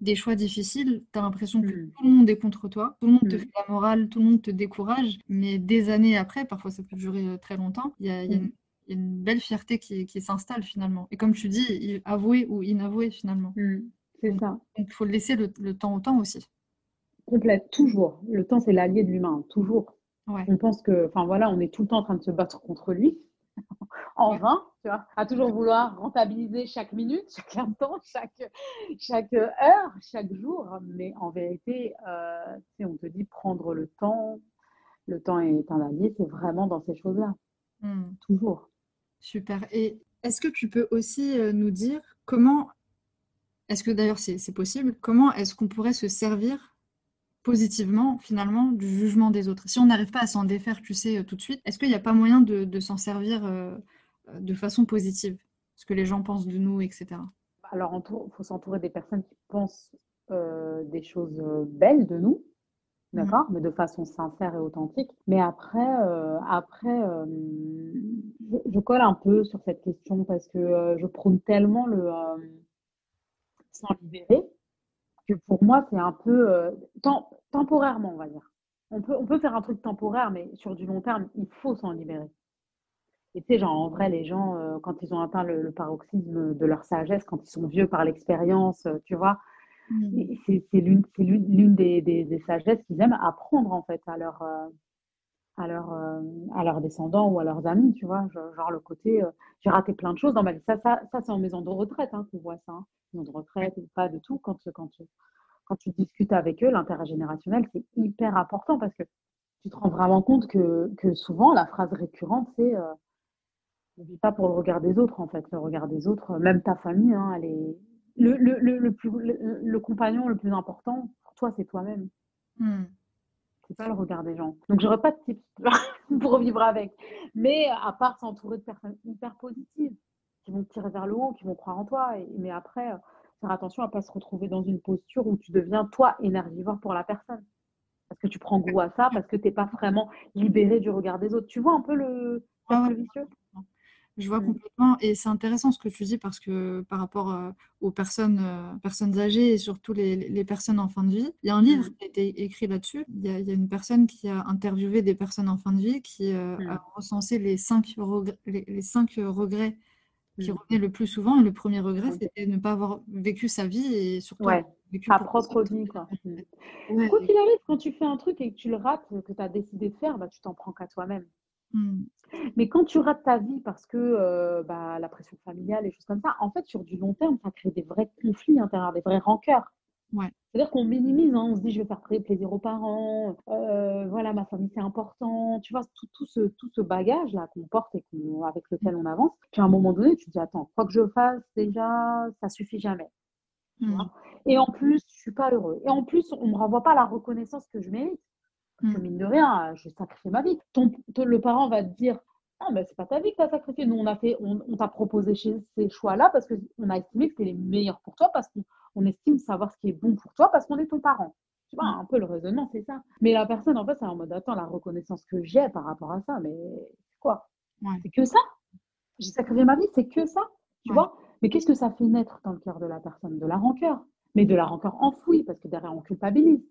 [0.00, 1.90] des choix difficiles, tu as l'impression que mmh.
[1.92, 3.38] tout le monde est contre toi, tout le monde te mmh.
[3.38, 6.96] fait la morale, tout le monde te décourage, mais des années après, parfois ça peut
[6.96, 8.50] durer très longtemps, il y a, y a une
[8.96, 11.06] belle fierté qui, qui s'installe finalement.
[11.10, 13.52] Et comme tu dis, avouer ou inavouer finalement.
[13.56, 13.80] Mm,
[14.20, 14.58] c'est ça.
[14.76, 16.46] il faut laisser le, temps au temps aussi.
[17.26, 18.20] Complète, toujours.
[18.28, 19.94] Le temps, c'est l'allié de l'humain, toujours.
[20.26, 22.60] On pense que, enfin voilà, on est tout le temps en train de se battre
[22.60, 23.18] contre lui,
[24.16, 28.50] en vain, tu vois, à toujours vouloir rentabiliser chaque minute, chaque instant, chaque,
[28.98, 30.78] chaque heure, chaque jour.
[30.82, 34.38] Mais en vérité, euh, on te dit prendre le temps,
[35.06, 37.34] le temps est un allié, c'est vraiment dans ces choses-là.
[37.80, 38.12] Mm.
[38.26, 38.68] Toujours.
[39.20, 39.66] Super.
[39.70, 42.70] Et est-ce que tu peux aussi euh, nous dire comment,
[43.68, 46.74] est-ce que d'ailleurs c'est possible, comment est-ce qu'on pourrait se servir
[47.42, 49.64] positivement finalement du jugement des autres?
[49.66, 51.88] Si on n'arrive pas à s'en défaire, tu sais, euh, tout de suite, est-ce qu'il
[51.88, 53.76] n'y a pas moyen de, s'en servir euh,
[54.40, 55.38] de façon positive?
[55.76, 57.06] Ce que les gens pensent de nous, etc.
[57.72, 59.90] Alors, il faut s'entourer des personnes qui pensent
[60.28, 62.44] des choses belles de nous.
[63.12, 63.46] D'accord?
[63.50, 65.10] Mais de façon sincère et authentique.
[65.26, 67.26] Mais après, euh, après euh,
[68.66, 72.08] je, colle un peu sur cette question parce que euh, je prône tellement le
[73.72, 74.42] s'en libérer
[75.26, 76.72] que pour moi, c'est un peu
[77.50, 78.50] temporairement, on va dire.
[78.90, 81.74] On peut, on peut faire un truc temporaire, mais sur du long terme, il faut
[81.76, 82.28] s'en libérer.
[83.34, 86.66] Et tu sais, genre, en vrai, les gens, quand ils ont atteint le, paroxysme de
[86.66, 89.38] leur sagesse, quand ils sont vieux par l'expérience, tu vois.
[90.46, 94.68] C'est l'une des, des, des, sagesses qu'ils aiment apprendre en fait à, leur, euh,
[95.56, 96.20] à, leur, euh,
[96.54, 98.28] à leurs descendants ou à leurs amis, tu vois.
[98.32, 100.62] Genre, le côté, euh, j'ai raté plein de choses dans ma vie.
[100.66, 102.72] Ça, ça, c'est en maison de retraite hein, qu'on voit ça.
[102.72, 102.86] Hein.
[103.12, 104.38] Maison de retraite, pas de tout.
[104.38, 104.90] Quand, quand,
[105.64, 109.02] quand tu discutes avec eux, l'intergénérationnel, c'est hyper important parce que
[109.62, 112.74] tu te rends vraiment compte que, que souvent, la phrase récurrente, c'est
[113.98, 115.44] ne vis pas pour le regard des autres, en fait.
[115.50, 117.76] Le regard des autres, même ta famille, hein, elle est
[118.16, 122.08] le, le, le, plus, le, compagnon le plus important pour toi, c'est toi-même.
[122.58, 122.84] Hmm.
[123.66, 124.56] C'est pas le regard des gens.
[124.68, 125.44] Donc, j'aurais pas de tips
[126.20, 126.92] pour vivre avec.
[127.34, 129.94] Mais à part s'entourer de personnes hyper positives,
[130.44, 132.18] qui vont te tirer vers le haut, qui vont croire en toi.
[132.18, 132.96] Et, mais après, euh,
[133.40, 136.94] faire attention à pas se retrouver dans une posture où tu deviens, toi, énergivore pour
[136.94, 137.44] la personne.
[138.08, 140.90] Parce que tu prends goût à ça, parce que tu n'es pas vraiment libéré du
[140.90, 141.46] regard des autres.
[141.46, 143.28] Tu vois un peu le cercle vicieux?
[144.20, 144.46] Je vois mmh.
[144.46, 144.96] complètement.
[145.00, 148.74] Et c'est intéressant ce que tu dis parce que par rapport euh, aux personnes, euh,
[148.82, 151.62] personnes âgées et surtout les, les, personnes en fin de vie, il y a un
[151.62, 151.94] livre mmh.
[151.94, 153.04] qui a été écrit là-dessus.
[153.08, 156.02] Il, il, y a une personne qui a interviewé des personnes en fin de vie
[156.02, 156.80] qui euh, a mmh.
[156.94, 159.76] recensé les cinq, regrets, les, cinq regrets
[160.38, 161.40] qui revenaient le plus souvent.
[161.40, 164.64] Et le premier regret, c'était de ne pas avoir vécu sa vie et surtout ouais.
[164.92, 165.86] vécu sa propre vie.
[165.86, 166.08] Quoi.
[167.08, 169.40] Quoi qu'il arrive, quand tu fais un truc et que tu le rates, que tu
[169.40, 171.26] as décidé de faire, bah, tu t'en prends qu'à toi-même.
[172.56, 176.04] Mais quand tu rates ta vie parce que euh, bah, la pression familiale et choses
[176.04, 179.00] comme ça, en fait, sur du long terme, ça crée des vrais conflits intérieurs, des
[179.00, 179.72] vrais rancœurs.
[180.12, 180.26] Ouais.
[180.52, 184.32] C'est-à-dire qu'on minimise, hein, on se dit je vais faire plaisir aux parents, euh, voilà,
[184.32, 188.04] ma famille c'est important, tu vois, tout, tout ce, tout ce bagage-là qu'on porte et
[188.44, 189.30] avec lequel on avance.
[189.52, 192.48] Puis à un moment donné, tu te dis attends, quoi que je fasse, déjà, ça
[192.48, 193.08] suffit jamais.
[193.78, 194.02] Mmh.
[194.46, 195.80] Et en plus, je suis pas heureux.
[195.84, 198.20] Et en plus, on me renvoie pas la reconnaissance que je mérite.
[198.80, 199.02] Parce que mmh.
[199.02, 200.58] mine de rien, j'ai sacrifié ma vie.
[200.72, 202.18] Ton, le parent va te dire
[202.60, 203.86] Non, mais c'est pas ta vie que tu as sacrifié.
[203.86, 207.44] Nous, on a fait, on, t'a proposé ces choix-là parce qu'on a estimé que c'était
[207.44, 210.66] les meilleurs pour toi, parce qu'on estime savoir ce qui est bon pour toi, parce
[210.66, 211.34] qu'on est ton parent.
[211.68, 213.02] Tu vois, un peu le raisonnement, c'est ça.
[213.20, 216.12] Mais la personne, en fait, c'est en mode Attends, la reconnaissance que j'ai par rapport
[216.12, 216.56] à ça, mais
[217.20, 217.48] quoi?
[218.02, 218.38] C'est que ça
[219.18, 220.40] J'ai sacrifié ma vie, c'est que ça
[220.84, 221.16] Tu vois?
[221.42, 223.38] Mais qu'est-ce que ça fait naître dans le cœur de la personne?
[223.38, 224.04] De la rancœur.
[224.34, 226.64] Mais de la rancœur enfouie, parce que derrière, on culpabilise.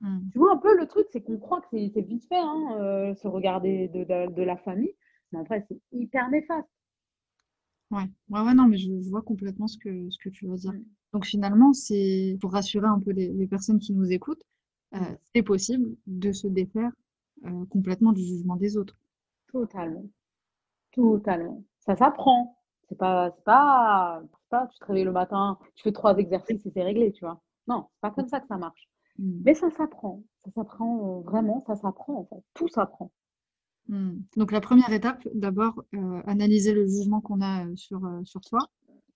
[0.00, 0.30] Mmh.
[0.32, 3.14] Tu vois, un peu le truc, c'est qu'on croit que c'est vite fait, hein, euh,
[3.14, 4.94] se regarder de, de, la famille,
[5.32, 6.68] mais en fait, c'est hyper néfaste.
[7.90, 8.08] Ouais.
[8.30, 10.72] ouais, ouais, non, mais je, vois complètement ce que, ce que tu veux dire.
[10.72, 10.84] Mmh.
[11.12, 14.44] Donc finalement, c'est pour rassurer un peu les, personnes qui nous écoutent,
[14.94, 15.16] euh, mmh.
[15.34, 16.90] c'est possible de se défaire
[17.46, 18.96] euh, complètement du jugement des autres.
[19.52, 20.04] Totalement.
[20.92, 21.62] Totalement.
[21.80, 22.58] Ça s'apprend.
[22.88, 26.82] C'est pas, pas, pas, tu te réveilles le matin, tu fais trois exercices et c'est
[26.82, 27.40] réglé, tu vois.
[27.66, 28.88] Non, c'est pas comme ça que ça marche.
[29.18, 29.40] Mmh.
[29.44, 30.22] Mais ça s'apprend.
[30.44, 32.42] Ça s'apprend vraiment, ça s'apprend en fait.
[32.54, 33.10] Tout s'apprend.
[33.88, 34.18] Hmm.
[34.36, 38.40] Donc la première étape, d'abord, euh, analyser le jugement qu'on a euh, sur, euh, sur
[38.40, 38.60] toi.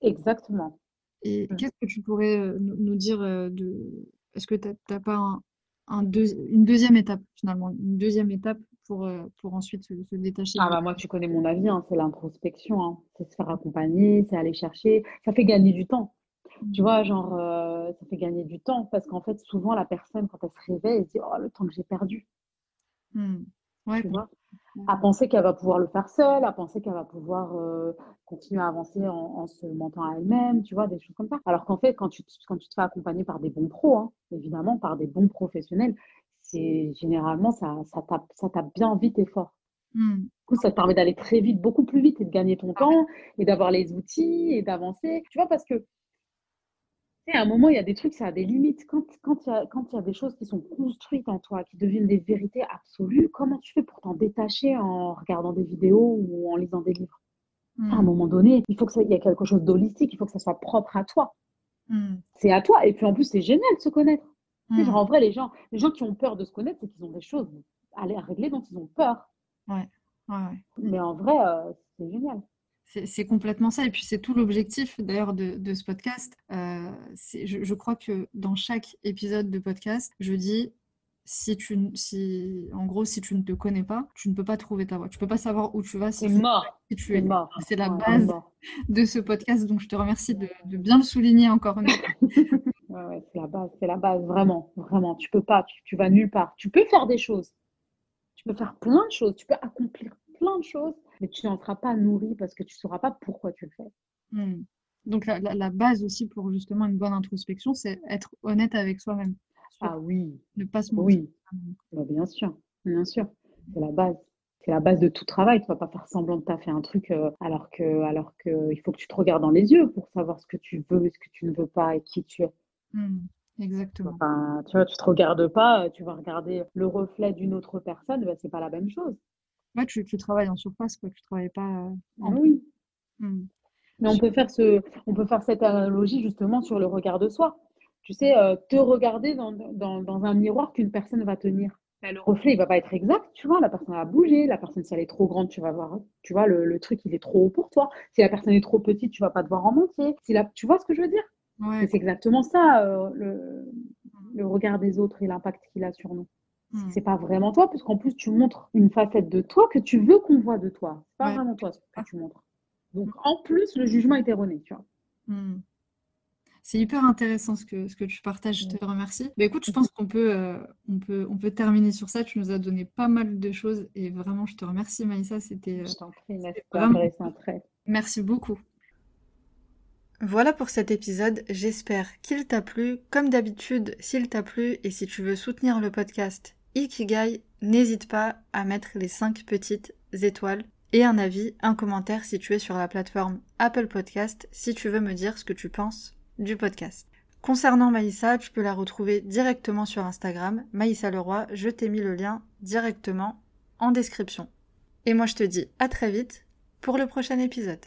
[0.02, 0.78] Exactement.
[1.22, 1.56] Et Mm.
[1.56, 4.06] qu'est-ce que tu pourrais euh, nous, dire euh, de...
[4.34, 5.42] Est-ce que tu n'as pas un,
[5.88, 10.16] un deux- une deuxième étape, finalement, une deuxième étape pour, euh, pour ensuite se, se
[10.16, 12.98] détacher Ah bah moi, tu connais mon avis, hein, c'est l'introspection, hein.
[13.16, 15.02] C'est se faire accompagner, c'est aller chercher.
[15.24, 16.14] Ça fait gagner du temps.
[16.72, 20.28] Tu vois, genre, euh, ça fait gagner du temps parce qu'en fait, souvent, la personne,
[20.28, 22.26] quand elle se réveille, elle se dit, oh, le temps que j'ai perdu,
[23.14, 23.44] Hmm.
[23.86, 24.28] Ouais, tu vois?
[24.86, 27.92] À penser qu'elle va pouvoir le faire seule, à penser qu'elle va pouvoir euh,
[28.26, 31.38] continuer à avancer en, en se mentant à elle-même, tu vois, des choses comme ça.
[31.46, 33.96] Alors qu'en fait, quand tu, te- quand tu te fais accompagner par des bons pros,
[33.98, 35.94] hein, évidemment, par des bons professionnels,
[36.42, 39.54] c'est généralement, ça, ça tape, ça tape bien vite et fort.
[39.94, 40.28] Hmm.
[40.48, 42.72] Du coup, ça te permet d'aller très vite, beaucoup plus vite et de gagner ton
[42.74, 43.06] temps
[43.38, 45.22] et d'avoir les outils et d'avancer.
[45.30, 45.84] Tu vois, parce que
[47.34, 48.86] à un moment, il y a des trucs, ça a des limites.
[48.86, 51.64] Quand, quand il y a, quand y a des choses qui sont construites en toi,
[51.64, 56.18] qui deviennent des vérités absolues, comment tu fais pour t'en détacher en regardant des vidéos
[56.20, 57.20] ou en lisant des livres?
[57.90, 58.06] À un Hmm.
[58.06, 60.32] moment donné, il faut que ça, il y ait quelque chose d'holistique, il faut que
[60.32, 61.34] ça soit propre à toi.
[61.88, 62.16] Hmm.
[62.36, 62.86] C'est à toi.
[62.86, 64.24] Et puis en plus, c'est génial de se connaître.
[64.74, 64.86] Tu sais, Hmm.
[64.86, 67.04] genre, en vrai, les gens, les gens qui ont peur de se connaître, c'est qu'ils
[67.04, 67.48] ont des choses
[67.96, 69.28] à les- à régler dont ils ont peur.
[69.68, 69.88] Ouais,
[70.28, 70.58] ouais, ouais.
[70.78, 72.42] Mais en vrai, euh, c'est génial.
[73.04, 73.84] C'est complètement ça.
[73.84, 76.34] Et puis c'est tout l'objectif d'ailleurs de, de ce podcast.
[76.52, 76.90] Euh,
[77.44, 80.72] je, je crois que dans chaque épisode de podcast, je dis,
[81.26, 84.56] si tu, si, en gros, si tu ne te connais pas, tu ne peux pas
[84.56, 85.10] trouver ta voie.
[85.10, 86.64] Tu peux pas savoir où tu vas si C'est ne mort.
[86.88, 87.20] qui tu es.
[87.20, 87.50] mort.
[87.68, 88.30] C'est la Ouais, base
[88.88, 89.66] de ce podcast.
[89.66, 92.08] Donc je te remercie de, de bien le souligner encore une fois.
[92.88, 95.14] Ouais, ouais, c'est la base, c'est la base, vraiment, vraiment.
[95.16, 96.54] Tu peux pas, tu, tu vas nulle part.
[96.56, 97.52] Tu peux faire des choses,
[98.34, 101.58] tu peux faire plein de choses, tu peux accomplir plein de choses, mais tu n'en
[101.58, 103.90] seras pas nourri parce que tu sauras pas pourquoi tu le fais.
[104.32, 104.62] Hmm.
[105.06, 109.00] Donc la, la- la base aussi pour justement une bonne introspection, c'est être honnête avec
[109.00, 109.34] soi-même.
[109.80, 111.20] Ah oui, Ne pas se mentir.
[111.20, 111.30] oui,
[111.92, 113.26] bah, bien sûr, bien sûr.
[113.72, 114.16] C'est la base.
[114.64, 115.60] C'est la base de tout travail.
[115.60, 118.72] Tu vas pas faire semblant de t'as fait un truc euh, alors que, alors que
[118.72, 121.08] il faut que tu te regardes dans les yeux pour savoir ce que tu veux,
[121.08, 122.52] ce que tu ne veux pas et qui tu es.
[122.92, 123.20] Hmm.
[123.60, 124.12] Exactement.
[124.14, 128.24] Enfin, tu vois, tu te regardes pas, tu vas regarder le reflet d'une autre personne,
[128.24, 129.14] bah, c'est pas la même chose.
[129.76, 131.10] Ouais, tu, tu travailles en surface, quoi.
[131.10, 132.36] Tu travailles pas euh, Ah en...
[132.36, 132.62] oui.
[133.20, 133.44] Hmm.
[134.00, 137.28] Mais on peut faire ce, on peut faire cette analogie justement sur le regard de
[137.28, 137.58] soi.
[138.02, 141.78] Tu sais, euh, te regarder dans, dans, dans un miroir qu'une personne va tenir.
[142.00, 143.60] Ben, le reflet, il va pas être exact, tu vois.
[143.60, 144.46] La personne va bouger.
[144.46, 147.00] La personne, si elle est trop grande, tu vas voir, tu vois, le, le truc,
[147.04, 147.90] il est trop haut pour toi.
[148.12, 150.16] Si la personne est trop petite, tu vas pas te voir en entier.
[150.22, 151.24] Si la, tu vois ce que je veux dire?
[151.60, 151.88] Ouais.
[151.88, 153.72] C'est exactement ça, euh, le,
[154.34, 156.26] le regard des autres et l'impact qu'il a sur nous.
[156.72, 156.90] Hmm.
[156.90, 159.98] C'est pas vraiment toi, parce qu'en plus, tu montres une facette de toi que tu
[160.00, 161.02] veux qu'on voit de toi.
[161.10, 161.34] C'est pas Ouais.
[161.34, 162.44] vraiment toi ce que tu montres.
[162.94, 164.84] Donc, en plus, le jugement est erroné, tu vois.
[165.26, 165.60] Hmm.
[166.62, 169.30] C'est hyper intéressant ce que, ce que tu partages, je te remercie.
[169.38, 170.58] Bah, écoute, je pense qu'on peut, euh,
[170.90, 172.24] on peut, on peut terminer sur ça.
[172.24, 175.40] Tu nous as donné pas mal de choses et vraiment, je te remercie, Maïssa.
[175.40, 177.62] C'était, euh, Je t'en prie, intéressant, très.
[177.86, 178.58] Merci beaucoup.
[180.20, 182.98] Voilà pour cet épisode, j'espère qu'il t'a plu.
[183.10, 188.36] Comme d'habitude, s'il t'a plu et si tu veux soutenir le podcast Ikigai, n'hésite pas
[188.52, 190.62] à mettre les 5 petites étoiles
[190.92, 194.88] et un avis, un commentaire si tu es sur la plateforme Apple Podcast, si tu
[194.88, 197.08] veux me dire ce que tu penses du podcast.
[197.42, 202.14] Concernant Maïssa, tu peux la retrouver directement sur Instagram, Maïssa Leroy, je t'ai mis le
[202.14, 203.42] lien directement
[203.80, 204.48] en description.
[205.04, 206.46] Et moi je te dis à très vite
[206.80, 207.84] pour le prochain épisode.